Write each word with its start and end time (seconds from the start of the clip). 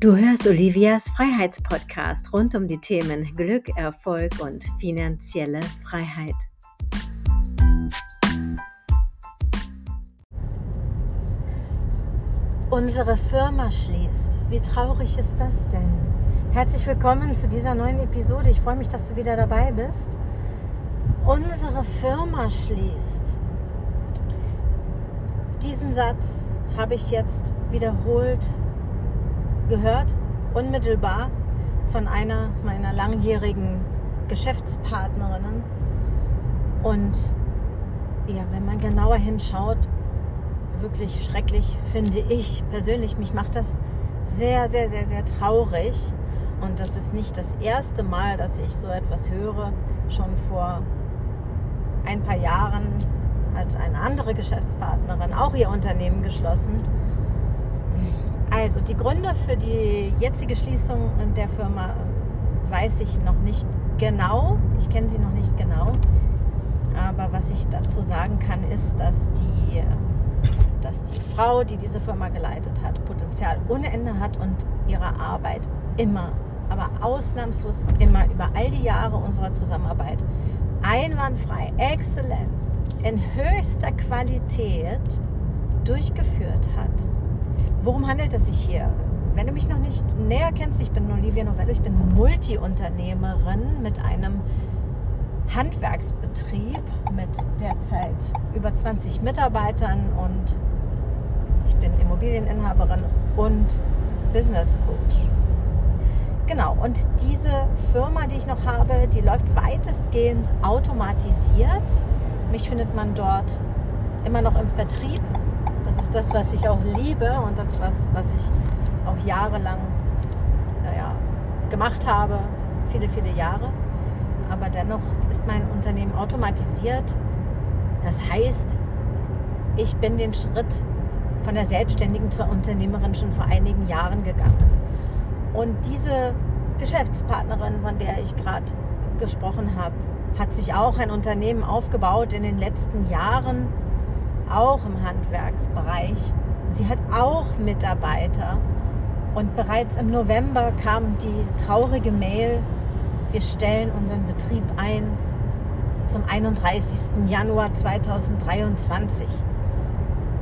Du 0.00 0.14
hörst 0.16 0.46
Olivias 0.46 1.10
Freiheitspodcast 1.10 2.32
rund 2.32 2.54
um 2.54 2.68
die 2.68 2.78
Themen 2.78 3.34
Glück, 3.34 3.68
Erfolg 3.76 4.30
und 4.40 4.62
finanzielle 4.78 5.58
Freiheit. 5.82 6.36
Unsere 12.70 13.16
Firma 13.16 13.68
schließt. 13.72 14.38
Wie 14.48 14.60
traurig 14.60 15.18
ist 15.18 15.34
das 15.36 15.68
denn? 15.68 15.92
Herzlich 16.52 16.86
willkommen 16.86 17.36
zu 17.36 17.48
dieser 17.48 17.74
neuen 17.74 17.98
Episode. 17.98 18.50
Ich 18.50 18.60
freue 18.60 18.76
mich, 18.76 18.88
dass 18.88 19.08
du 19.08 19.16
wieder 19.16 19.36
dabei 19.36 19.72
bist. 19.72 20.16
Unsere 21.26 21.82
Firma 22.00 22.48
schließt. 22.48 23.36
Diesen 25.60 25.92
Satz 25.92 26.48
habe 26.76 26.94
ich 26.94 27.10
jetzt 27.10 27.46
wiederholt 27.72 28.48
gehört, 29.68 30.14
unmittelbar 30.54 31.30
von 31.90 32.06
einer 32.06 32.50
meiner 32.64 32.92
langjährigen 32.92 33.80
Geschäftspartnerinnen. 34.28 35.62
Und 36.82 37.16
ja, 38.26 38.44
wenn 38.50 38.64
man 38.66 38.78
genauer 38.78 39.16
hinschaut, 39.16 39.78
wirklich 40.80 41.24
schrecklich 41.24 41.76
finde 41.92 42.18
ich 42.18 42.62
persönlich. 42.70 43.18
Mich 43.18 43.34
macht 43.34 43.56
das 43.56 43.76
sehr, 44.24 44.68
sehr, 44.68 44.90
sehr, 44.90 45.06
sehr 45.06 45.24
traurig. 45.24 45.96
Und 46.60 46.80
das 46.80 46.96
ist 46.96 47.14
nicht 47.14 47.38
das 47.38 47.54
erste 47.60 48.02
Mal, 48.02 48.36
dass 48.36 48.58
ich 48.58 48.74
so 48.76 48.88
etwas 48.88 49.30
höre. 49.30 49.72
Schon 50.08 50.36
vor 50.48 50.82
ein 52.04 52.22
paar 52.22 52.36
Jahren 52.36 52.86
hat 53.54 53.76
eine 53.76 53.98
andere 53.98 54.34
Geschäftspartnerin 54.34 55.32
auch 55.32 55.54
ihr 55.54 55.68
Unternehmen 55.68 56.22
geschlossen. 56.22 56.80
Also 58.58 58.80
die 58.80 58.96
Gründe 58.96 59.36
für 59.46 59.56
die 59.56 60.12
jetzige 60.18 60.56
Schließung 60.56 61.12
der 61.36 61.48
Firma 61.48 61.94
weiß 62.70 62.98
ich 62.98 63.22
noch 63.22 63.38
nicht 63.44 63.68
genau. 63.98 64.58
Ich 64.80 64.88
kenne 64.90 65.08
sie 65.08 65.20
noch 65.20 65.30
nicht 65.30 65.56
genau. 65.56 65.92
Aber 66.96 67.32
was 67.32 67.52
ich 67.52 67.68
dazu 67.68 68.02
sagen 68.02 68.40
kann, 68.40 68.68
ist, 68.68 68.98
dass 68.98 69.14
die, 69.34 69.80
dass 70.80 71.00
die 71.04 71.20
Frau, 71.36 71.62
die 71.62 71.76
diese 71.76 72.00
Firma 72.00 72.30
geleitet 72.30 72.82
hat, 72.82 73.04
Potenzial 73.04 73.60
ohne 73.68 73.92
Ende 73.92 74.18
hat 74.18 74.36
und 74.38 74.66
ihre 74.88 75.20
Arbeit 75.20 75.68
immer, 75.96 76.32
aber 76.68 76.90
ausnahmslos 77.00 77.84
immer 78.00 78.26
über 78.26 78.48
all 78.54 78.70
die 78.70 78.82
Jahre 78.82 79.18
unserer 79.18 79.52
Zusammenarbeit 79.52 80.24
einwandfrei, 80.82 81.72
exzellent, 81.76 82.50
in 83.04 83.20
höchster 83.36 83.92
Qualität 83.92 85.20
durchgeführt 85.84 86.68
hat. 86.76 87.06
Worum 87.88 88.06
handelt 88.06 88.34
es 88.34 88.44
sich 88.44 88.68
hier? 88.68 88.86
Wenn 89.34 89.46
du 89.46 89.52
mich 89.54 89.66
noch 89.66 89.78
nicht 89.78 90.04
näher 90.18 90.52
kennst, 90.52 90.78
ich 90.78 90.90
bin 90.90 91.10
Olivia 91.10 91.42
Novello, 91.42 91.70
ich 91.70 91.80
bin 91.80 91.94
Multiunternehmerin 92.14 93.82
mit 93.82 94.04
einem 94.04 94.42
Handwerksbetrieb 95.56 96.82
mit 97.16 97.30
derzeit 97.58 98.34
über 98.54 98.74
20 98.74 99.22
Mitarbeitern 99.22 100.00
und 100.18 100.54
ich 101.66 101.76
bin 101.76 101.98
Immobilieninhaberin 101.98 103.02
und 103.38 103.80
Business 104.34 104.78
Coach. 104.86 105.26
Genau, 106.46 106.76
und 106.82 107.06
diese 107.22 107.68
Firma, 107.94 108.26
die 108.26 108.36
ich 108.36 108.46
noch 108.46 108.66
habe, 108.66 109.08
die 109.14 109.22
läuft 109.22 109.46
weitestgehend 109.56 110.46
automatisiert. 110.60 111.90
Mich 112.52 112.68
findet 112.68 112.94
man 112.94 113.14
dort 113.14 113.58
immer 114.26 114.42
noch 114.42 114.60
im 114.60 114.68
Vertrieb 114.68 115.22
das 115.88 116.04
ist 116.04 116.14
das, 116.14 116.34
was 116.34 116.52
ich 116.52 116.68
auch 116.68 116.82
liebe 116.96 117.30
und 117.40 117.58
das, 117.58 117.80
was, 117.80 118.10
was 118.12 118.26
ich 118.26 119.06
auch 119.06 119.26
jahrelang 119.26 119.78
naja, 120.84 121.12
gemacht 121.70 122.06
habe, 122.06 122.38
viele, 122.90 123.08
viele 123.08 123.30
Jahre. 123.32 123.70
Aber 124.50 124.68
dennoch 124.68 125.00
ist 125.30 125.46
mein 125.46 125.62
Unternehmen 125.70 126.14
automatisiert. 126.14 127.04
Das 128.04 128.20
heißt, 128.22 128.76
ich 129.76 129.96
bin 129.96 130.16
den 130.16 130.34
Schritt 130.34 130.76
von 131.44 131.54
der 131.54 131.64
Selbstständigen 131.64 132.30
zur 132.30 132.48
Unternehmerin 132.50 133.14
schon 133.14 133.32
vor 133.32 133.44
einigen 133.44 133.86
Jahren 133.88 134.22
gegangen. 134.24 134.56
Und 135.54 135.74
diese 135.86 136.34
Geschäftspartnerin, 136.78 137.80
von 137.82 137.98
der 137.98 138.20
ich 138.20 138.36
gerade 138.36 138.66
gesprochen 139.18 139.72
habe, 139.76 139.94
hat 140.38 140.54
sich 140.54 140.74
auch 140.74 140.98
ein 140.98 141.10
Unternehmen 141.10 141.64
aufgebaut 141.64 142.32
in 142.32 142.42
den 142.42 142.58
letzten 142.58 143.10
Jahren 143.10 143.66
auch 144.50 144.80
im 144.84 145.04
Handwerksbereich. 145.06 146.32
Sie 146.70 146.86
hat 146.88 146.98
auch 147.12 147.56
Mitarbeiter. 147.58 148.58
Und 149.34 149.54
bereits 149.56 149.96
im 149.96 150.10
November 150.10 150.72
kam 150.82 151.16
die 151.18 151.64
traurige 151.64 152.10
Mail, 152.10 152.60
wir 153.30 153.40
stellen 153.40 153.90
unseren 153.90 154.26
Betrieb 154.26 154.64
ein 154.76 155.04
zum 156.08 156.22
31. 156.26 156.98
Januar 157.26 157.72
2023. 157.74 159.26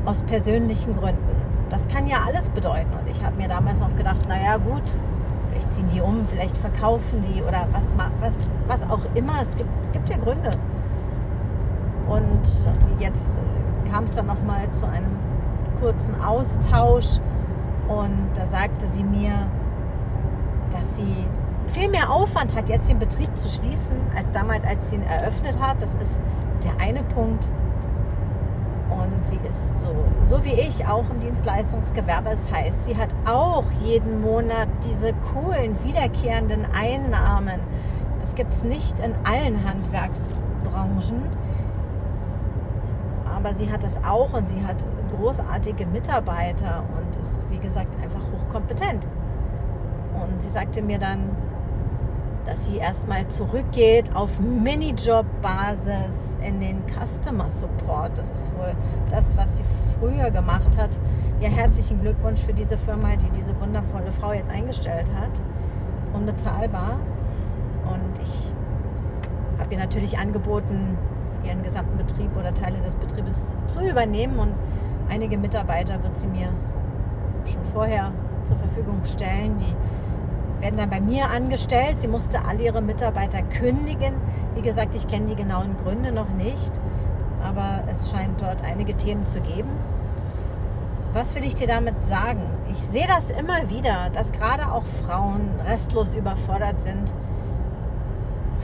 Aus 0.04 0.20
persönlichen 0.22 0.96
Gründen. 0.96 1.18
Das 1.68 1.88
kann 1.88 2.06
ja 2.06 2.18
alles 2.24 2.48
bedeuten. 2.50 2.92
Und 2.92 3.10
ich 3.10 3.24
habe 3.24 3.36
mir 3.36 3.48
damals 3.48 3.80
noch 3.80 3.94
gedacht, 3.96 4.28
naja 4.28 4.56
gut, 4.56 4.84
vielleicht 5.50 5.72
ziehen 5.72 5.88
die 5.88 6.00
um, 6.00 6.24
vielleicht 6.26 6.56
verkaufen 6.56 7.22
die 7.22 7.42
oder 7.42 7.66
was, 7.72 7.92
was, 8.20 8.34
was 8.68 8.88
auch 8.88 9.04
immer. 9.14 9.42
Es 9.42 9.56
gibt, 9.56 9.70
es 9.82 9.90
gibt 9.90 10.08
ja 10.08 10.16
Gründe. 10.16 10.50
Und 12.06 12.64
jetzt 13.00 13.40
kam 13.90 14.04
es 14.04 14.14
dann 14.14 14.26
nochmal 14.26 14.70
zu 14.72 14.86
einem 14.86 15.16
kurzen 15.80 16.20
Austausch 16.20 17.18
und 17.88 18.28
da 18.34 18.46
sagte 18.46 18.86
sie 18.92 19.04
mir, 19.04 19.32
dass 20.70 20.96
sie 20.96 21.26
viel 21.68 21.88
mehr 21.88 22.10
Aufwand 22.10 22.54
hat, 22.54 22.68
jetzt 22.68 22.88
den 22.88 22.98
Betrieb 22.98 23.36
zu 23.36 23.48
schließen, 23.48 23.96
als 24.16 24.30
damals, 24.32 24.64
als 24.64 24.90
sie 24.90 24.96
ihn 24.96 25.02
eröffnet 25.02 25.60
hat. 25.60 25.80
Das 25.82 25.94
ist 25.96 26.18
der 26.64 26.72
eine 26.80 27.02
Punkt. 27.02 27.48
Und 28.88 29.26
sie 29.26 29.36
ist 29.48 29.80
so, 29.80 29.88
so 30.24 30.44
wie 30.44 30.54
ich 30.54 30.86
auch 30.86 31.04
im 31.10 31.20
Dienstleistungsgewerbe. 31.20 32.30
Das 32.30 32.50
heißt, 32.50 32.84
sie 32.84 32.96
hat 32.96 33.08
auch 33.26 33.64
jeden 33.84 34.20
Monat 34.20 34.68
diese 34.84 35.12
coolen, 35.32 35.76
wiederkehrenden 35.84 36.66
Einnahmen. 36.72 37.60
Das 38.20 38.34
gibt 38.34 38.52
es 38.54 38.64
nicht 38.64 38.98
in 39.00 39.14
allen 39.24 39.68
Handwerksbranchen 39.68 41.22
aber 43.46 43.54
sie 43.54 43.70
hat 43.70 43.84
das 43.84 44.02
auch 44.02 44.32
und 44.32 44.48
sie 44.48 44.66
hat 44.66 44.84
großartige 45.16 45.86
Mitarbeiter 45.86 46.82
und 46.96 47.14
ist, 47.20 47.38
wie 47.48 47.58
gesagt, 47.58 47.94
einfach 48.02 48.20
hochkompetent. 48.32 49.06
Und 50.14 50.42
sie 50.42 50.48
sagte 50.48 50.82
mir 50.82 50.98
dann, 50.98 51.30
dass 52.44 52.64
sie 52.64 52.78
erstmal 52.78 53.28
zurückgeht 53.28 54.12
auf 54.16 54.40
Minijob-Basis 54.40 56.40
in 56.42 56.58
den 56.58 56.82
Customer 56.88 57.48
Support. 57.48 58.18
Das 58.18 58.32
ist 58.32 58.50
wohl 58.56 58.74
das, 59.10 59.36
was 59.36 59.58
sie 59.58 59.64
früher 60.00 60.32
gemacht 60.32 60.76
hat. 60.76 60.98
Ja, 61.40 61.48
herzlichen 61.48 62.00
Glückwunsch 62.00 62.40
für 62.40 62.52
diese 62.52 62.76
Firma, 62.76 63.14
die 63.14 63.30
diese 63.30 63.54
wundervolle 63.60 64.10
Frau 64.10 64.32
jetzt 64.32 64.50
eingestellt 64.50 65.08
hat. 65.20 65.40
Unbezahlbar. 66.12 66.98
Und 67.84 68.18
ich 68.20 68.50
habe 69.60 69.72
ihr 69.72 69.78
natürlich 69.78 70.18
angeboten, 70.18 70.98
ihren 71.46 71.62
gesamten 71.62 71.96
Betrieb 71.96 72.30
oder 72.38 72.52
Teile 72.52 72.78
des 72.80 72.94
Betriebes 72.94 73.56
zu 73.68 73.80
übernehmen. 73.80 74.38
Und 74.38 74.54
einige 75.08 75.38
Mitarbeiter 75.38 76.02
wird 76.02 76.16
sie 76.16 76.26
mir 76.26 76.48
schon 77.44 77.64
vorher 77.72 78.12
zur 78.44 78.56
Verfügung 78.56 79.00
stellen. 79.04 79.56
Die 79.58 80.62
werden 80.62 80.76
dann 80.76 80.90
bei 80.90 81.00
mir 81.00 81.30
angestellt. 81.30 82.00
Sie 82.00 82.08
musste 82.08 82.44
alle 82.44 82.62
ihre 82.62 82.82
Mitarbeiter 82.82 83.42
kündigen. 83.42 84.14
Wie 84.54 84.62
gesagt, 84.62 84.94
ich 84.94 85.06
kenne 85.06 85.26
die 85.26 85.36
genauen 85.36 85.76
Gründe 85.82 86.12
noch 86.12 86.30
nicht, 86.30 86.80
aber 87.42 87.84
es 87.92 88.10
scheint 88.10 88.40
dort 88.40 88.62
einige 88.64 88.94
Themen 88.94 89.26
zu 89.26 89.40
geben. 89.40 89.68
Was 91.12 91.34
will 91.34 91.44
ich 91.44 91.54
dir 91.54 91.66
damit 91.66 91.94
sagen? 92.06 92.42
Ich 92.70 92.78
sehe 92.78 93.06
das 93.06 93.30
immer 93.30 93.70
wieder, 93.70 94.10
dass 94.12 94.32
gerade 94.32 94.70
auch 94.70 94.84
Frauen 95.04 95.48
restlos 95.66 96.14
überfordert 96.14 96.82
sind 96.82 97.14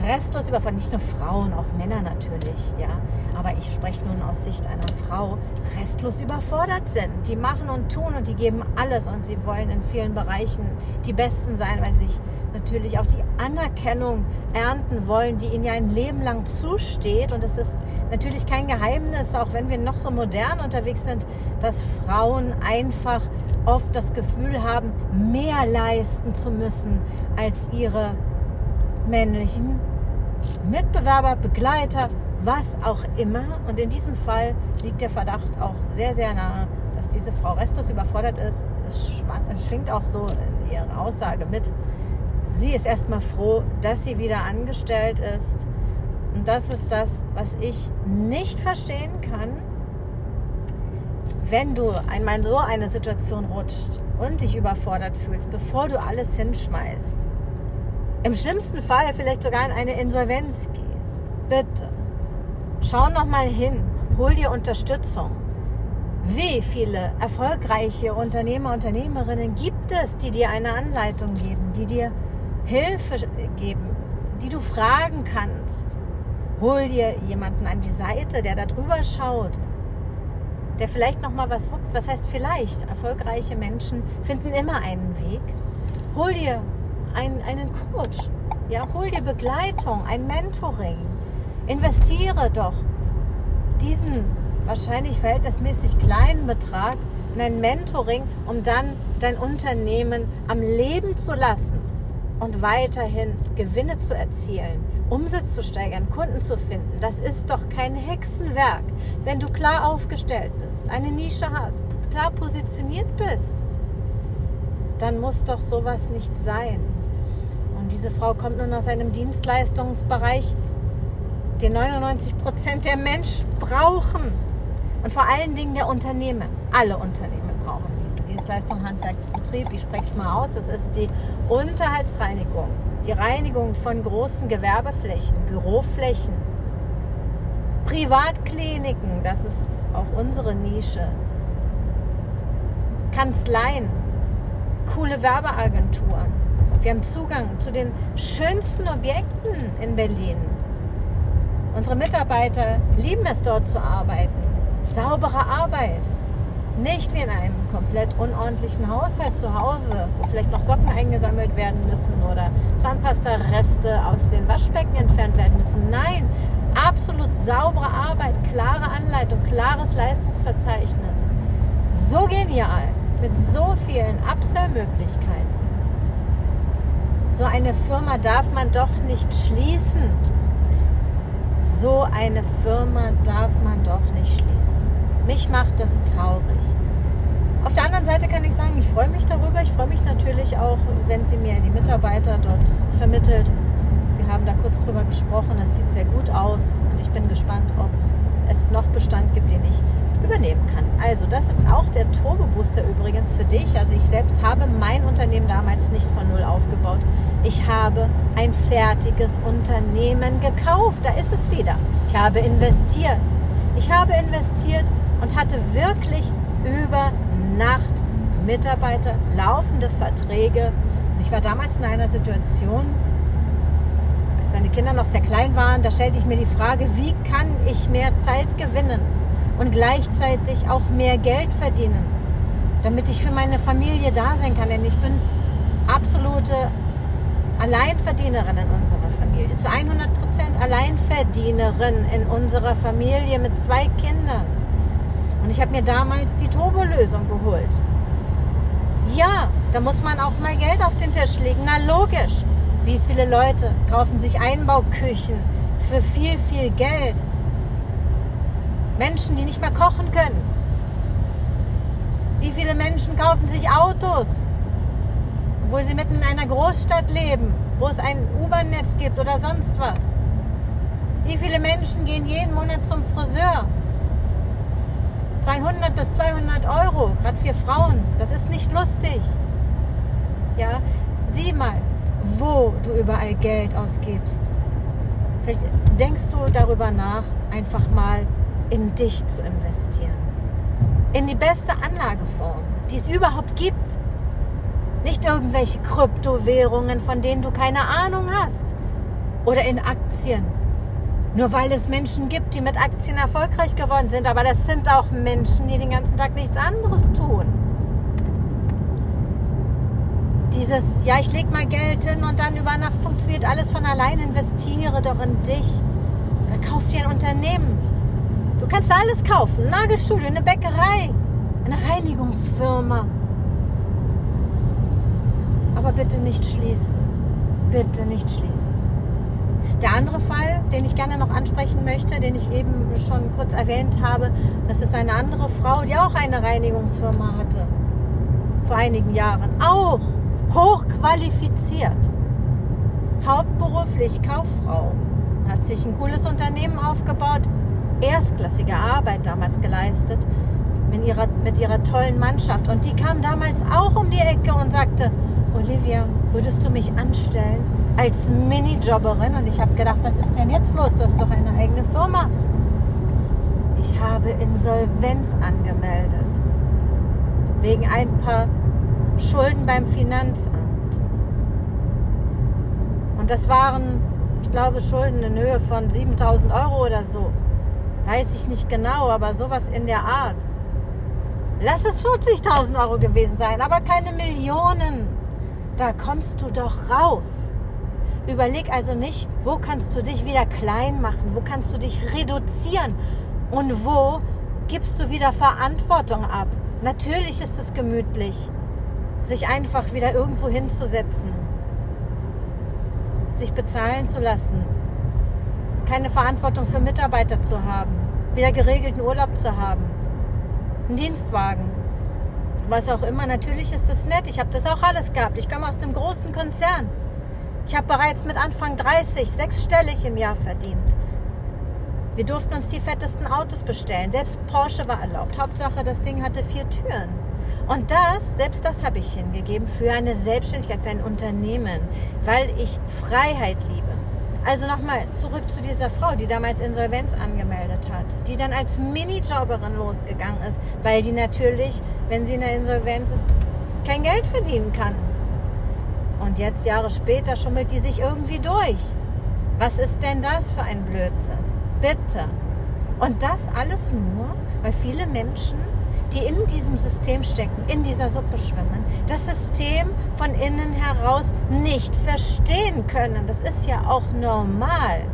restlos 0.03 0.47
überfordert. 0.47 0.75
Nicht 0.75 0.91
nur 0.91 1.01
Frauen, 1.01 1.53
auch 1.53 1.65
Männer 1.77 2.01
natürlich, 2.01 2.73
ja. 2.79 2.89
Aber 3.37 3.53
ich 3.57 3.73
spreche 3.73 4.03
nun 4.03 4.21
aus 4.21 4.43
Sicht 4.43 4.65
einer 4.67 4.83
Frau, 5.07 5.37
restlos 5.79 6.21
überfordert 6.21 6.89
sind. 6.89 7.27
Die 7.27 7.35
machen 7.35 7.69
und 7.69 7.91
tun 7.91 8.13
und 8.17 8.27
die 8.27 8.35
geben 8.35 8.63
alles 8.75 9.07
und 9.07 9.25
sie 9.25 9.37
wollen 9.45 9.69
in 9.69 9.81
vielen 9.91 10.13
Bereichen 10.13 10.65
die 11.05 11.13
Besten 11.13 11.57
sein, 11.57 11.79
weil 11.83 11.93
sie 11.95 12.07
sich 12.07 12.19
natürlich 12.53 12.99
auch 12.99 13.05
die 13.05 13.23
Anerkennung 13.43 14.25
ernten 14.53 15.07
wollen, 15.07 15.39
die 15.39 15.47
ihnen 15.47 15.63
ja 15.63 15.73
ein 15.73 15.89
Leben 15.89 16.21
lang 16.21 16.45
zusteht. 16.45 17.31
Und 17.31 17.43
es 17.43 17.57
ist 17.57 17.75
natürlich 18.11 18.45
kein 18.45 18.67
Geheimnis, 18.67 19.33
auch 19.33 19.53
wenn 19.53 19.69
wir 19.69 19.77
noch 19.77 19.97
so 19.97 20.11
modern 20.11 20.59
unterwegs 20.59 21.03
sind, 21.03 21.25
dass 21.61 21.75
Frauen 22.05 22.53
einfach 22.65 23.21
oft 23.65 23.95
das 23.95 24.13
Gefühl 24.13 24.61
haben, 24.61 24.91
mehr 25.31 25.65
leisten 25.65 26.35
zu 26.35 26.51
müssen 26.51 27.01
als 27.35 27.69
ihre 27.71 28.11
männlichen 29.07 29.79
Mitbewerber, 30.69 31.35
Begleiter, 31.35 32.09
was 32.43 32.77
auch 32.83 33.03
immer. 33.17 33.59
Und 33.67 33.79
in 33.79 33.89
diesem 33.89 34.15
Fall 34.15 34.55
liegt 34.83 35.01
der 35.01 35.09
Verdacht 35.09 35.59
auch 35.59 35.75
sehr, 35.95 36.13
sehr 36.15 36.33
nahe, 36.33 36.67
dass 36.95 37.07
diese 37.09 37.31
Frau 37.31 37.53
restlos 37.53 37.89
überfordert 37.89 38.37
ist. 38.37 38.63
Es, 38.85 39.11
schwingt 39.67 39.89
auch 39.89 40.03
so 40.03 40.21
in 40.21 40.71
ihre 40.71 40.97
Aussage 40.97 41.45
mit. 41.45 41.71
Sie 42.45 42.71
ist 42.71 42.85
erstmal 42.85 43.21
froh, 43.21 43.63
dass 43.81 44.03
sie 44.03 44.17
wieder 44.17 44.43
angestellt 44.43 45.19
ist. 45.19 45.65
Und 46.35 46.47
das 46.47 46.69
ist 46.69 46.91
das, 46.91 47.23
was 47.33 47.55
ich 47.61 47.89
nicht 48.05 48.59
verstehen 48.59 49.21
kann, 49.21 49.49
wenn 51.49 51.75
du 51.75 51.89
einmal 52.09 52.37
in 52.37 52.43
so 52.43 52.57
eine 52.57 52.89
Situation 52.89 53.45
rutscht 53.45 53.99
und 54.19 54.41
dich 54.41 54.55
überfordert 54.55 55.15
fühlst, 55.17 55.49
bevor 55.51 55.87
du 55.87 56.01
alles 56.01 56.35
hinschmeißt. 56.35 57.27
Im 58.23 58.33
schlimmsten 58.35 58.81
Fall 58.81 59.13
vielleicht 59.13 59.43
sogar 59.43 59.65
in 59.65 59.73
eine 59.73 59.99
Insolvenz 59.99 60.69
gehst. 60.71 61.23
Bitte, 61.49 61.89
schau 62.79 63.09
noch 63.09 63.25
mal 63.25 63.45
hin, 63.47 63.83
hol 64.17 64.33
dir 64.33 64.49
Unterstützung. 64.49 65.31
Wie 66.25 66.61
viele 66.61 67.11
erfolgreiche 67.19 68.13
Unternehmer, 68.13 68.73
Unternehmerinnen 68.75 69.55
gibt 69.55 69.91
es, 69.91 70.15
die 70.15 70.31
dir 70.31 70.49
eine 70.49 70.71
Anleitung 70.71 71.33
geben, 71.33 71.73
die 71.75 71.85
dir 71.85 72.13
Hilfe 72.63 73.27
geben, 73.57 73.93
die 74.41 74.47
du 74.47 74.61
fragen 74.61 75.25
kannst? 75.25 75.99
Hol 76.61 76.87
dir 76.87 77.15
jemanden 77.27 77.67
an 77.67 77.81
die 77.81 77.91
Seite, 77.91 78.41
der 78.41 78.55
da 78.55 78.65
drüber 78.65 79.03
schaut, 79.03 79.51
der 80.79 80.87
vielleicht 80.87 81.21
noch 81.21 81.31
mal 81.31 81.49
was 81.49 81.69
wuppt. 81.69 81.93
Was 81.93 82.07
heißt 82.07 82.27
vielleicht? 82.27 82.87
Erfolgreiche 82.87 83.57
Menschen 83.57 84.01
finden 84.23 84.53
immer 84.53 84.77
einen 84.77 85.13
Weg. 85.19 85.41
Hol 86.15 86.31
dir 86.31 86.61
einen, 87.13 87.41
einen 87.41 87.69
Coach, 87.91 88.29
ja, 88.69 88.87
hol 88.93 89.09
dir 89.09 89.21
Begleitung, 89.21 90.03
ein 90.07 90.27
Mentoring. 90.27 90.97
Investiere 91.67 92.49
doch 92.49 92.73
diesen 93.81 94.25
wahrscheinlich 94.65 95.17
verhältnismäßig 95.19 95.97
kleinen 95.99 96.47
Betrag 96.47 96.95
in 97.35 97.41
ein 97.41 97.59
Mentoring, 97.59 98.23
um 98.47 98.63
dann 98.63 98.93
dein 99.19 99.37
Unternehmen 99.37 100.25
am 100.47 100.61
Leben 100.61 101.17
zu 101.17 101.33
lassen 101.33 101.79
und 102.39 102.61
weiterhin 102.61 103.35
Gewinne 103.55 103.97
zu 103.99 104.15
erzielen, 104.15 104.83
Umsatz 105.09 105.55
zu 105.55 105.63
steigern, 105.63 106.09
Kunden 106.09 106.41
zu 106.41 106.57
finden. 106.57 106.99
Das 106.99 107.19
ist 107.19 107.49
doch 107.49 107.69
kein 107.69 107.95
Hexenwerk, 107.95 108.83
wenn 109.23 109.39
du 109.39 109.47
klar 109.47 109.87
aufgestellt 109.87 110.51
bist, 110.59 110.89
eine 110.89 111.11
Nische 111.11 111.49
hast, 111.51 111.81
klar 112.11 112.31
positioniert 112.31 113.07
bist. 113.17 113.55
Dann 114.99 115.19
muss 115.19 115.43
doch 115.43 115.59
sowas 115.59 116.09
nicht 116.09 116.37
sein. 116.37 116.79
Diese 117.93 118.09
Frau 118.09 118.33
kommt 118.33 118.57
nun 118.57 118.73
aus 118.73 118.87
einem 118.87 119.11
Dienstleistungsbereich, 119.11 120.55
den 121.61 121.73
99 121.73 122.35
Prozent 122.39 122.85
der 122.85 122.97
Menschen 122.97 123.47
brauchen. 123.59 124.33
Und 125.03 125.13
vor 125.13 125.23
allen 125.29 125.53
Dingen 125.53 125.75
der 125.75 125.87
Unternehmen. 125.87 126.49
Alle 126.71 126.97
Unternehmen 126.97 127.51
brauchen 127.63 127.85
diese 128.03 128.25
Dienstleistung, 128.25 128.83
Handwerksbetrieb. 128.83 129.67
Ich 129.71 129.83
spreche 129.83 130.05
es 130.05 130.15
mal 130.15 130.41
aus. 130.41 130.49
Das 130.55 130.67
ist 130.67 130.95
die 130.95 131.07
Unterhaltsreinigung, 131.49 132.67
die 133.05 133.11
Reinigung 133.11 133.75
von 133.75 134.01
großen 134.01 134.47
Gewerbeflächen, 134.47 135.37
Büroflächen, 135.45 136.33
Privatkliniken. 137.85 139.23
Das 139.23 139.43
ist 139.43 139.85
auch 139.93 140.19
unsere 140.19 140.55
Nische. 140.55 141.07
Kanzleien, 143.11 143.87
coole 144.95 145.21
Werbeagenturen. 145.21 146.33
Wir 146.83 146.91
haben 146.91 147.03
Zugang 147.03 147.47
zu 147.59 147.71
den 147.71 147.93
schönsten 148.17 148.89
Objekten 148.89 149.55
in 149.81 149.95
Berlin. 149.95 150.35
Unsere 151.77 151.95
Mitarbeiter 151.95 152.81
lieben 152.97 153.25
es 153.25 153.41
dort 153.41 153.69
zu 153.69 153.81
arbeiten. 153.81 154.33
Saubere 154.93 155.45
Arbeit. 155.45 156.01
Nicht 156.77 157.13
wie 157.13 157.21
in 157.21 157.29
einem 157.29 157.53
komplett 157.71 158.13
unordentlichen 158.19 158.89
Haushalt 158.91 159.33
zu 159.37 159.53
Hause, 159.53 160.09
wo 160.19 160.27
vielleicht 160.27 160.51
noch 160.51 160.61
Socken 160.61 160.89
eingesammelt 160.89 161.55
werden 161.55 161.79
müssen 161.89 162.21
oder 162.29 162.51
Zahnpasta-Reste 162.79 164.05
aus 164.05 164.27
den 164.29 164.45
Waschbecken 164.49 164.95
entfernt 164.97 165.37
werden 165.37 165.55
müssen. 165.57 165.89
Nein, 165.89 166.29
absolut 166.75 167.29
saubere 167.45 167.87
Arbeit, 167.87 168.37
klare 168.51 168.91
Anleitung, 168.91 169.41
klares 169.43 169.93
Leistungsverzeichnis. 169.93 171.17
So 172.09 172.25
genial, 172.25 172.89
mit 173.21 173.31
so 173.37 173.73
vielen 173.85 174.17
Upsell-Möglichkeiten. 174.29 175.62
So 177.35 177.45
eine 177.45 177.73
Firma 177.73 178.19
darf 178.19 178.45
man 178.53 178.69
doch 178.71 178.95
nicht 179.07 179.33
schließen. 179.33 180.11
So 181.81 182.03
eine 182.03 182.43
Firma 182.63 183.09
darf 183.23 183.49
man 183.63 183.83
doch 183.83 184.01
nicht 184.13 184.33
schließen. 184.33 184.75
Mich 185.25 185.49
macht 185.49 185.79
das 185.79 185.91
traurig. 186.15 186.61
Auf 187.65 187.73
der 187.73 187.85
anderen 187.85 188.05
Seite 188.05 188.27
kann 188.27 188.43
ich 188.43 188.53
sagen, 188.53 188.77
ich 188.77 188.87
freue 188.87 189.09
mich 189.09 189.25
darüber. 189.25 189.63
Ich 189.63 189.71
freue 189.71 189.87
mich 189.87 190.05
natürlich 190.05 190.55
auch, 190.57 190.77
wenn 191.07 191.25
sie 191.25 191.37
mir 191.37 191.59
die 191.59 191.71
Mitarbeiter 191.71 192.37
dort 192.37 192.69
vermittelt. 192.99 193.51
Wir 194.17 194.31
haben 194.31 194.45
da 194.45 194.53
kurz 194.61 194.85
drüber 194.85 195.03
gesprochen. 195.03 195.57
Es 195.63 195.75
sieht 195.75 195.91
sehr 195.91 196.05
gut 196.05 196.29
aus 196.29 196.61
und 196.91 196.99
ich 196.99 197.09
bin 197.09 197.27
gespannt, 197.27 197.73
ob 197.79 197.89
es 198.47 198.69
noch 198.69 198.85
Bestand 198.89 199.33
gibt, 199.33 199.49
den 199.49 199.63
ich 199.67 199.81
übernehmen 200.23 200.61
kann. 200.73 200.85
Also 201.01 201.25
das 201.25 201.47
ist 201.47 201.59
auch 201.71 201.89
der 201.89 202.09
Turbo 202.11 202.45
Booster 202.55 202.83
übrigens 202.87 203.33
für 203.33 203.45
dich. 203.45 203.77
Also 203.77 203.93
ich 203.93 204.01
selbst 204.01 204.41
habe 204.41 204.65
mein 204.67 205.03
Unternehmen 205.05 205.47
damals 205.47 205.89
nicht 205.89 206.09
von 206.11 206.27
null 206.29 206.43
aufgebaut. 206.43 206.99
Ich 207.43 207.67
habe 207.67 208.09
ein 208.35 208.53
fertiges 208.69 209.39
Unternehmen 209.45 210.39
gekauft. 210.39 210.99
Da 211.03 211.13
ist 211.13 211.33
es 211.33 211.51
wieder. 211.51 211.77
Ich 212.07 212.15
habe 212.15 212.39
investiert. 212.39 213.21
Ich 213.75 213.91
habe 213.91 214.13
investiert 214.13 214.89
und 215.21 215.35
hatte 215.35 215.57
wirklich 215.73 216.31
über 216.63 217.11
Nacht 217.57 218.03
Mitarbeiter, 218.45 219.15
laufende 219.35 219.89
Verträge. 219.89 220.71
Ich 221.19 221.31
war 221.31 221.41
damals 221.41 221.77
in 221.77 221.85
einer 221.85 222.07
Situation, 222.09 222.85
als 224.41 224.51
meine 224.53 224.69
Kinder 224.69 224.93
noch 224.93 225.05
sehr 225.05 225.21
klein 225.21 225.55
waren, 225.55 225.81
da 225.81 225.91
stellte 225.91 226.17
ich 226.17 226.25
mir 226.25 226.37
die 226.37 226.45
Frage, 226.45 226.89
wie 226.95 227.13
kann 227.29 227.47
ich 227.65 227.89
mehr 227.89 228.17
Zeit 228.17 228.57
gewinnen? 228.57 228.99
Und 229.57 229.71
gleichzeitig 229.71 230.69
auch 230.69 230.87
mehr 230.89 231.17
Geld 231.17 231.51
verdienen, 231.53 232.05
damit 232.81 233.09
ich 233.09 233.23
für 233.23 233.31
meine 233.31 233.59
Familie 233.59 234.11
da 234.11 234.35
sein 234.41 234.55
kann. 234.55 234.69
Denn 234.69 234.85
ich 234.85 234.97
bin 234.97 235.19
absolute 235.87 236.69
Alleinverdienerin 237.59 238.57
in 238.57 238.69
unserer 238.81 239.09
Familie, 239.19 239.57
zu 239.57 239.69
100 239.69 240.13
Prozent 240.19 240.61
Alleinverdienerin 240.61 242.05
in 242.13 242.25
unserer 242.27 242.75
Familie 242.75 243.39
mit 243.39 243.57
zwei 243.61 243.87
Kindern. 244.01 244.45
Und 245.43 245.49
ich 245.49 245.61
habe 245.61 245.71
mir 245.71 245.83
damals 245.83 246.35
die 246.37 246.47
Turbo-Lösung 246.47 247.27
geholt. 247.27 247.81
Ja, 249.15 249.49
da 249.73 249.81
muss 249.81 250.01
man 250.01 250.19
auch 250.19 250.37
mal 250.41 250.55
Geld 250.55 250.83
auf 250.83 250.95
den 250.97 251.11
Tisch 251.11 251.37
legen. 251.39 251.61
Na 251.65 251.77
logisch. 251.85 252.43
Wie 252.85 252.99
viele 253.07 253.25
Leute 253.25 253.71
kaufen 253.89 254.19
sich 254.19 254.39
Einbauküchen 254.39 255.35
für 255.89 256.01
viel, 256.01 256.37
viel 256.49 256.69
Geld? 256.71 257.15
Menschen, 258.97 259.35
die 259.35 259.45
nicht 259.45 259.59
mehr 259.59 259.71
kochen 259.71 260.11
können. 260.11 260.41
Wie 262.39 262.51
viele 262.51 262.75
Menschen 262.75 263.15
kaufen 263.15 263.47
sich 263.47 263.69
Autos, 263.69 264.27
wo 265.69 265.79
sie 265.79 265.95
mitten 265.95 266.15
in 266.15 266.23
einer 266.23 266.45
Großstadt 266.45 267.09
leben, 267.09 267.53
wo 267.79 267.87
es 267.87 267.99
ein 267.99 268.27
U-Bahn-Netz 268.41 268.97
gibt 268.99 269.17
oder 269.17 269.39
sonst 269.39 269.79
was? 269.79 269.99
Wie 271.23 271.37
viele 271.37 271.59
Menschen 271.59 272.05
gehen 272.05 272.25
jeden 272.25 272.53
Monat 272.53 272.85
zum 272.85 273.03
Friseur? 273.15 273.65
Zahlen 275.41 275.65
100 275.65 275.95
bis 275.95 276.13
200 276.13 276.65
Euro, 276.67 277.11
gerade 277.21 277.37
für 277.37 277.53
Frauen. 277.53 278.03
Das 278.19 278.29
ist 278.29 278.49
nicht 278.49 278.71
lustig. 278.71 279.21
Ja, 280.57 280.81
sieh 281.27 281.53
mal, 281.53 281.81
wo 282.37 282.73
du 282.83 282.91
überall 282.91 283.33
Geld 283.35 283.75
ausgibst. 283.75 284.51
Vielleicht 285.43 285.61
denkst 285.99 286.29
du 286.29 286.37
darüber 286.51 286.91
nach, 286.91 287.23
einfach 287.51 287.89
mal 287.89 288.27
in 288.73 288.95
dich 288.95 289.25
zu 289.27 289.41
investieren. 289.43 290.17
In 291.13 291.27
die 291.27 291.35
beste 291.35 291.73
Anlageform, 291.73 292.63
die 292.89 292.97
es 292.97 293.07
überhaupt 293.07 293.55
gibt. 293.55 293.99
Nicht 295.03 295.23
irgendwelche 295.25 295.77
Kryptowährungen, 295.79 296.99
von 297.01 297.21
denen 297.21 297.43
du 297.43 297.51
keine 297.51 297.87
Ahnung 297.87 298.25
hast. 298.31 298.73
Oder 299.45 299.63
in 299.65 299.77
Aktien. 299.77 300.43
Nur 301.35 301.51
weil 301.51 301.71
es 301.71 301.87
Menschen 301.87 302.29
gibt, 302.29 302.55
die 302.55 302.61
mit 302.61 302.81
Aktien 302.81 303.17
erfolgreich 303.17 303.75
geworden 303.75 304.09
sind. 304.09 304.25
Aber 304.25 304.43
das 304.43 304.65
sind 304.65 304.91
auch 304.91 305.11
Menschen, 305.11 305.67
die 305.67 305.77
den 305.77 305.91
ganzen 305.91 306.17
Tag 306.17 306.33
nichts 306.33 306.57
anderes 306.57 307.11
tun. 307.11 307.45
Dieses, 310.51 310.83
ja, 311.05 311.19
ich 311.19 311.31
lege 311.31 311.49
mal 311.49 311.65
Geld 311.65 312.03
hin 312.03 312.23
und 312.23 312.39
dann 312.39 312.55
über 312.55 312.75
Nacht 312.77 313.01
funktioniert 313.03 313.45
alles 313.45 313.69
von 313.69 313.85
allein. 313.85 314.19
Investiere 314.19 314.99
doch 315.03 315.19
in 315.19 315.39
dich. 315.43 315.79
Oder 316.47 316.67
kauf 316.67 316.87
dir 316.87 317.05
ein 317.05 317.11
Unternehmen. 317.11 317.82
Du 318.63 318.69
kannst 318.69 318.89
alles 318.93 319.21
kaufen. 319.25 319.69
Nagelstudio, 319.69 320.25
eine 320.25 320.41
Bäckerei, 320.41 321.09
eine 321.65 321.75
Reinigungsfirma. 321.91 323.05
Aber 325.75 325.91
bitte 325.91 326.17
nicht 326.19 326.45
schließen. 326.45 326.95
Bitte 327.71 328.05
nicht 328.05 328.31
schließen. 328.31 328.73
Der 329.81 329.93
andere 329.93 330.21
Fall, 330.21 330.61
den 330.71 330.85
ich 330.85 330.95
gerne 330.95 331.17
noch 331.17 331.29
ansprechen 331.29 331.83
möchte, 331.83 332.21
den 332.21 332.35
ich 332.35 332.49
eben 332.53 332.85
schon 333.05 333.35
kurz 333.35 333.53
erwähnt 333.53 334.01
habe, 334.01 334.31
das 334.69 334.79
ist 334.79 334.95
eine 334.95 335.13
andere 335.13 335.49
Frau, 335.61 335.81
die 335.81 335.97
auch 335.97 336.15
eine 336.15 336.41
Reinigungsfirma 336.41 337.33
hatte. 337.37 337.67
Vor 338.65 338.77
einigen 338.77 339.13
Jahren. 339.13 339.61
Auch 339.61 339.99
hochqualifiziert, 340.53 342.09
hauptberuflich 343.27 344.21
Kauffrau, 344.21 344.93
hat 345.49 345.65
sich 345.65 345.85
ein 345.85 345.97
cooles 345.99 346.25
Unternehmen 346.25 346.79
aufgebaut, 346.79 347.41
erstklassige 348.03 348.75
Arbeit 348.75 349.25
damals 349.25 349.59
geleistet 349.61 350.25
mit 350.91 351.05
ihrer, 351.05 351.27
mit 351.43 351.57
ihrer 351.57 351.83
tollen 351.83 352.19
Mannschaft. 352.19 352.67
Und 352.67 352.85
die 352.85 352.93
kam 352.93 353.21
damals 353.21 353.63
auch 353.73 353.95
um 353.95 354.09
die 354.09 354.19
Ecke 354.19 354.53
und 354.53 354.71
sagte, 354.71 355.11
Olivia, 355.55 356.05
würdest 356.31 356.63
du 356.65 356.69
mich 356.69 356.91
anstellen 356.93 357.63
als 357.97 358.29
Minijobberin? 358.29 359.35
Und 359.35 359.47
ich 359.47 359.59
habe 359.59 359.73
gedacht, 359.75 359.97
was 360.03 360.13
ist 360.25 360.37
denn 360.37 360.49
jetzt 360.49 360.75
los? 360.75 360.89
Du 360.97 361.03
hast 361.03 361.19
doch 361.19 361.29
eine 361.29 361.57
eigene 361.57 361.83
Firma. 361.83 362.29
Ich 363.79 363.99
habe 363.99 364.29
Insolvenz 364.29 365.35
angemeldet. 365.41 366.41
Wegen 367.61 367.85
ein 367.85 368.09
paar 368.19 368.47
Schulden 369.17 369.65
beim 369.65 369.87
Finanzamt. 369.87 370.99
Und 373.17 373.29
das 373.29 373.47
waren, 373.47 374.01
ich 374.41 374.51
glaube, 374.51 374.81
Schulden 374.81 375.23
in 375.23 375.37
Höhe 375.37 375.59
von 375.59 375.89
7000 375.89 376.51
Euro 376.51 376.85
oder 376.85 377.03
so. 377.03 377.29
Weiß 378.05 378.35
ich 378.35 378.47
nicht 378.47 378.69
genau, 378.69 379.09
aber 379.09 379.33
sowas 379.33 379.63
in 379.71 379.85
der 379.85 380.03
Art. 380.03 380.35
Lass 381.61 381.85
es 381.85 382.03
40.000 382.03 382.77
Euro 382.77 382.97
gewesen 382.97 383.37
sein, 383.37 383.61
aber 383.61 383.79
keine 383.79 384.11
Millionen. 384.11 385.07
Da 385.77 385.93
kommst 385.93 386.41
du 386.41 386.47
doch 386.47 386.89
raus. 386.89 387.53
Überleg 388.27 388.71
also 388.71 388.93
nicht, 388.93 389.27
wo 389.43 389.57
kannst 389.57 389.95
du 389.95 390.03
dich 390.03 390.25
wieder 390.25 390.45
klein 390.45 391.01
machen, 391.01 391.31
wo 391.33 391.41
kannst 391.41 391.73
du 391.73 391.77
dich 391.77 391.99
reduzieren 392.13 392.93
und 393.51 393.85
wo 393.85 394.19
gibst 394.67 394.99
du 394.99 395.09
wieder 395.09 395.33
Verantwortung 395.33 396.25
ab. 396.25 396.47
Natürlich 396.81 397.41
ist 397.41 397.59
es 397.59 397.73
gemütlich, 397.73 398.49
sich 399.21 399.47
einfach 399.47 399.93
wieder 399.93 400.13
irgendwo 400.13 400.47
hinzusetzen, 400.47 401.31
sich 403.29 403.53
bezahlen 403.53 404.07
zu 404.07 404.19
lassen, 404.19 404.63
keine 405.85 406.09
Verantwortung 406.09 406.65
für 406.67 406.79
Mitarbeiter 406.79 407.41
zu 407.41 407.63
haben, 407.63 407.91
wieder 408.35 408.51
geregelten 408.51 409.01
Urlaub 409.01 409.35
zu 409.37 409.55
haben 409.55 409.93
einen 410.87 410.97
Dienstwagen, 410.97 411.69
was 412.69 412.89
auch 412.89 413.01
immer. 413.03 413.25
Natürlich 413.25 413.73
ist 413.73 413.89
das 413.89 414.05
nett. 414.05 414.27
Ich 414.27 414.39
habe 414.39 414.49
das 414.51 414.65
auch 414.65 414.81
alles 414.83 415.13
gehabt. 415.13 415.37
Ich 415.37 415.49
komme 415.49 415.67
aus 415.67 415.77
einem 415.77 415.93
großen 415.93 416.31
Konzern. 416.31 416.89
Ich 417.65 417.75
habe 417.75 417.87
bereits 417.87 418.25
mit 418.25 418.37
Anfang 418.37 418.75
30 418.75 419.29
sechsstellig 419.31 420.03
im 420.05 420.17
Jahr 420.17 420.35
verdient. 420.35 420.77
Wir 422.15 422.25
durften 422.25 422.53
uns 422.53 422.67
die 422.67 422.79
fettesten 422.79 423.25
Autos 423.25 423.63
bestellen. 423.63 424.11
Selbst 424.11 424.37
Porsche 424.47 424.87
war 424.87 425.01
erlaubt. 425.01 425.39
Hauptsache, 425.39 425.83
das 425.83 426.01
Ding 426.01 426.21
hatte 426.21 426.43
vier 426.43 426.69
Türen. 426.69 427.09
Und 427.67 427.89
das, 427.89 428.35
selbst 428.35 428.65
das 428.65 428.83
habe 428.83 428.99
ich 428.99 429.13
hingegeben 429.13 429.67
für 429.67 429.91
eine 429.91 430.15
Selbstständigkeit, 430.15 430.81
für 430.83 430.89
ein 430.89 431.01
Unternehmen, 431.01 431.79
weil 432.25 432.49
ich 432.59 432.77
Freiheit 432.99 433.57
liebe. 433.73 434.02
Also 434.45 434.67
nochmal 434.67 435.05
zurück 435.13 435.49
zu 435.49 435.61
dieser 435.61 435.89
Frau, 435.89 436.15
die 436.15 436.27
damals 436.27 436.59
Insolvenz 436.59 437.13
angemeldet 437.13 437.89
hat, 437.89 438.05
die 438.27 438.35
dann 438.35 438.51
als 438.51 438.77
Minijobberin 438.77 439.77
losgegangen 439.77 440.43
ist, 440.43 440.59
weil 440.83 441.01
die 441.01 441.13
natürlich, 441.13 441.81
wenn 442.09 442.25
sie 442.25 442.33
in 442.33 442.41
der 442.41 442.55
Insolvenz 442.55 443.09
ist, 443.11 443.25
kein 443.87 444.03
Geld 444.03 444.25
verdienen 444.27 444.73
kann. 444.73 444.95
Und 446.19 446.39
jetzt 446.39 446.65
Jahre 446.65 446.89
später 446.89 447.37
schummelt 447.37 447.71
die 447.71 447.79
sich 447.79 447.99
irgendwie 447.99 448.39
durch. 448.39 448.93
Was 449.59 449.79
ist 449.79 450.03
denn 450.03 450.21
das 450.21 450.51
für 450.51 450.61
ein 450.61 450.83
Blödsinn? 450.83 451.37
Bitte. 451.81 452.25
Und 452.99 453.23
das 453.23 453.49
alles 453.55 453.93
nur, 453.93 454.35
weil 454.61 454.73
viele 454.73 455.07
Menschen 455.07 455.57
die 456.13 456.25
in 456.25 456.45
diesem 456.47 456.77
System 456.77 457.23
stecken, 457.23 457.63
in 457.67 457.83
dieser 457.83 458.09
Suppe 458.09 458.37
schwimmen, 458.37 458.83
das 459.07 459.25
System 459.25 459.89
von 460.15 460.33
innen 460.35 460.73
heraus 460.73 461.25
nicht 461.49 461.95
verstehen 461.95 462.85
können. 462.87 463.25
Das 463.27 463.41
ist 463.41 463.67
ja 463.67 463.81
auch 463.87 464.03
normal. 464.19 465.05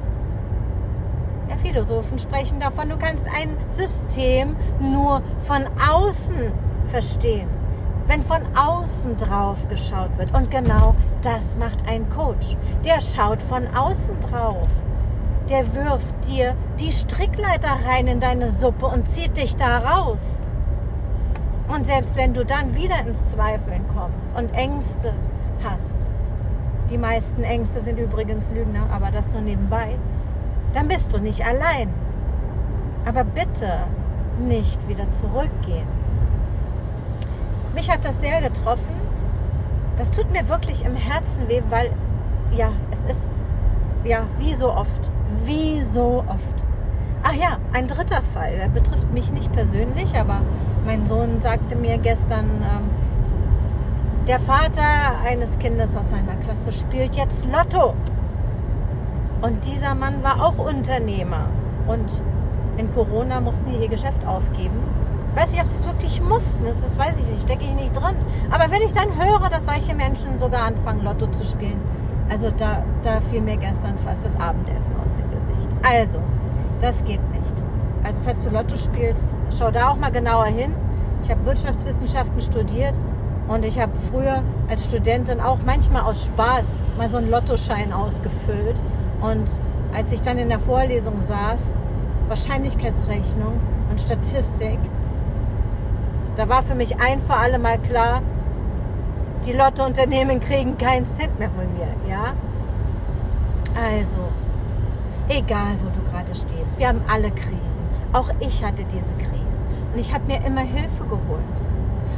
Ja, 1.49 1.57
Philosophen 1.57 2.19
sprechen 2.19 2.59
davon, 2.59 2.89
du 2.89 2.97
kannst 2.97 3.27
ein 3.27 3.57
System 3.71 4.55
nur 4.79 5.23
von 5.39 5.65
außen 5.89 6.51
verstehen, 6.85 7.47
wenn 8.05 8.21
von 8.21 8.41
außen 8.55 9.17
drauf 9.17 9.67
geschaut 9.67 10.15
wird. 10.17 10.33
Und 10.35 10.51
genau 10.51 10.95
das 11.21 11.55
macht 11.57 11.87
ein 11.87 12.07
Coach. 12.09 12.55
Der 12.85 13.01
schaut 13.01 13.41
von 13.41 13.67
außen 13.75 14.19
drauf. 14.19 14.67
Der 15.49 15.73
wirft 15.73 16.27
dir 16.27 16.55
die 16.79 16.91
Strickleiter 16.91 17.79
rein 17.83 18.05
in 18.05 18.19
deine 18.19 18.51
Suppe 18.51 18.85
und 18.85 19.07
zieht 19.07 19.35
dich 19.35 19.55
da 19.55 19.79
raus. 19.79 20.48
Und 21.69 21.85
selbst 21.85 22.17
wenn 22.17 22.33
du 22.33 22.43
dann 22.43 22.75
wieder 22.75 22.99
ins 23.05 23.23
Zweifeln 23.27 23.85
kommst 23.87 24.35
und 24.35 24.51
Ängste 24.55 25.13
hast, 25.63 26.09
die 26.89 26.97
meisten 26.97 27.43
Ängste 27.43 27.79
sind 27.79 27.99
übrigens 27.99 28.49
Lügner, 28.49 28.87
aber 28.91 29.11
das 29.11 29.31
nur 29.31 29.41
nebenbei, 29.41 29.95
dann 30.73 30.87
bist 30.87 31.13
du 31.13 31.19
nicht 31.19 31.45
allein. 31.45 31.93
Aber 33.05 33.23
bitte 33.23 33.81
nicht 34.39 34.87
wieder 34.87 35.09
zurückgehen. 35.11 35.87
Mich 37.75 37.91
hat 37.91 38.03
das 38.03 38.19
sehr 38.19 38.41
getroffen. 38.41 38.99
Das 39.97 40.09
tut 40.09 40.31
mir 40.31 40.49
wirklich 40.49 40.83
im 40.83 40.95
Herzen 40.95 41.47
weh, 41.47 41.61
weil 41.69 41.91
ja, 42.51 42.71
es 42.89 42.99
ist 43.15 43.29
ja 44.03 44.25
wie 44.39 44.55
so 44.55 44.73
oft, 44.73 45.11
wie 45.45 45.83
so 45.83 46.23
oft 46.27 46.63
Ach 47.23 47.33
ja, 47.33 47.57
ein 47.73 47.87
dritter 47.87 48.21
Fall. 48.33 48.55
Der 48.57 48.69
betrifft 48.69 49.11
mich 49.11 49.31
nicht 49.31 49.51
persönlich, 49.51 50.15
aber 50.17 50.41
mein 50.85 51.05
Sohn 51.05 51.41
sagte 51.41 51.75
mir 51.75 51.97
gestern, 51.97 52.45
ähm, 52.61 52.89
der 54.27 54.39
Vater 54.39 54.83
eines 55.25 55.59
Kindes 55.59 55.95
aus 55.95 56.09
seiner 56.11 56.35
Klasse 56.35 56.71
spielt 56.71 57.15
jetzt 57.15 57.45
Lotto. 57.45 57.93
Und 59.41 59.65
dieser 59.65 59.95
Mann 59.95 60.23
war 60.23 60.43
auch 60.43 60.57
Unternehmer. 60.57 61.47
Und 61.87 62.21
in 62.77 62.93
Corona 62.93 63.41
mussten 63.41 63.71
die 63.71 63.83
ihr 63.83 63.89
Geschäft 63.89 64.25
aufgeben. 64.25 64.79
Ich 65.31 65.41
weiß 65.41 65.51
nicht, 65.51 65.63
ob 65.63 65.69
sie 65.69 65.77
es 65.77 65.85
wirklich 65.85 66.21
mussten, 66.21 66.65
das, 66.65 66.81
das 66.81 66.97
weiß 66.97 67.19
ich 67.19 67.27
nicht, 67.27 67.41
stecke 67.43 67.63
ich 67.63 67.73
nicht 67.73 67.93
drin. 67.93 68.15
Aber 68.49 68.71
wenn 68.71 68.81
ich 68.81 68.93
dann 68.93 69.15
höre, 69.15 69.49
dass 69.49 69.65
solche 69.65 69.95
Menschen 69.95 70.39
sogar 70.39 70.63
anfangen, 70.63 71.03
Lotto 71.03 71.27
zu 71.27 71.43
spielen, 71.43 71.79
also 72.29 72.51
da, 72.51 72.83
da 73.01 73.21
fiel 73.21 73.41
mir 73.41 73.57
gestern 73.57 73.97
fast 73.97 74.23
das 74.23 74.39
Abendessen 74.39 74.91
aus 75.03 75.13
dem 75.13 75.29
Gesicht. 75.31 75.69
Also, 75.83 76.19
das 76.81 77.03
geht 77.03 77.21
nicht. 77.31 77.55
Also 78.03 78.19
falls 78.23 78.43
du 78.43 78.49
Lotto 78.49 78.75
spielst, 78.77 79.35
schau 79.57 79.71
da 79.71 79.89
auch 79.89 79.95
mal 79.95 80.11
genauer 80.11 80.45
hin. 80.45 80.73
Ich 81.23 81.29
habe 81.29 81.45
Wirtschaftswissenschaften 81.45 82.41
studiert 82.41 82.99
und 83.47 83.65
ich 83.65 83.79
habe 83.79 83.91
früher 84.11 84.43
als 84.69 84.85
Studentin 84.85 85.41
auch 85.41 85.59
manchmal 85.65 86.03
aus 86.03 86.25
Spaß 86.25 86.65
mal 86.97 87.09
so 87.09 87.17
einen 87.17 87.29
Lottoschein 87.29 87.91
ausgefüllt. 87.91 88.81
Und 89.21 89.49
als 89.93 90.11
ich 90.11 90.21
dann 90.21 90.37
in 90.37 90.49
der 90.49 90.59
Vorlesung 90.59 91.19
saß, 91.19 91.75
Wahrscheinlichkeitsrechnung 92.27 93.59
und 93.89 93.99
Statistik, 93.99 94.79
da 96.35 96.47
war 96.47 96.63
für 96.63 96.75
mich 96.75 97.01
ein 97.01 97.19
für 97.19 97.35
alle 97.35 97.59
Mal 97.59 97.79
klar, 97.79 98.21
die 99.45 99.53
Lottounternehmen 99.53 100.39
kriegen 100.39 100.77
keinen 100.77 101.05
Cent 101.07 101.37
mehr 101.39 101.49
von 101.49 101.65
mir, 101.73 101.87
ja? 102.09 102.33
Also, 103.75 104.29
Egal, 105.31 105.77
wo 105.83 105.89
du 105.91 106.09
gerade 106.09 106.33
stehst. 106.33 106.77
Wir 106.79 106.87
haben 106.87 107.01
alle 107.07 107.29
Krisen. 107.29 107.87
Auch 108.13 108.29
ich 108.39 108.63
hatte 108.63 108.83
diese 108.85 109.13
Krisen. 109.19 109.61
Und 109.93 109.99
ich 109.99 110.11
habe 110.11 110.25
mir 110.25 110.43
immer 110.43 110.61
Hilfe 110.61 111.03
geholt. 111.03 111.61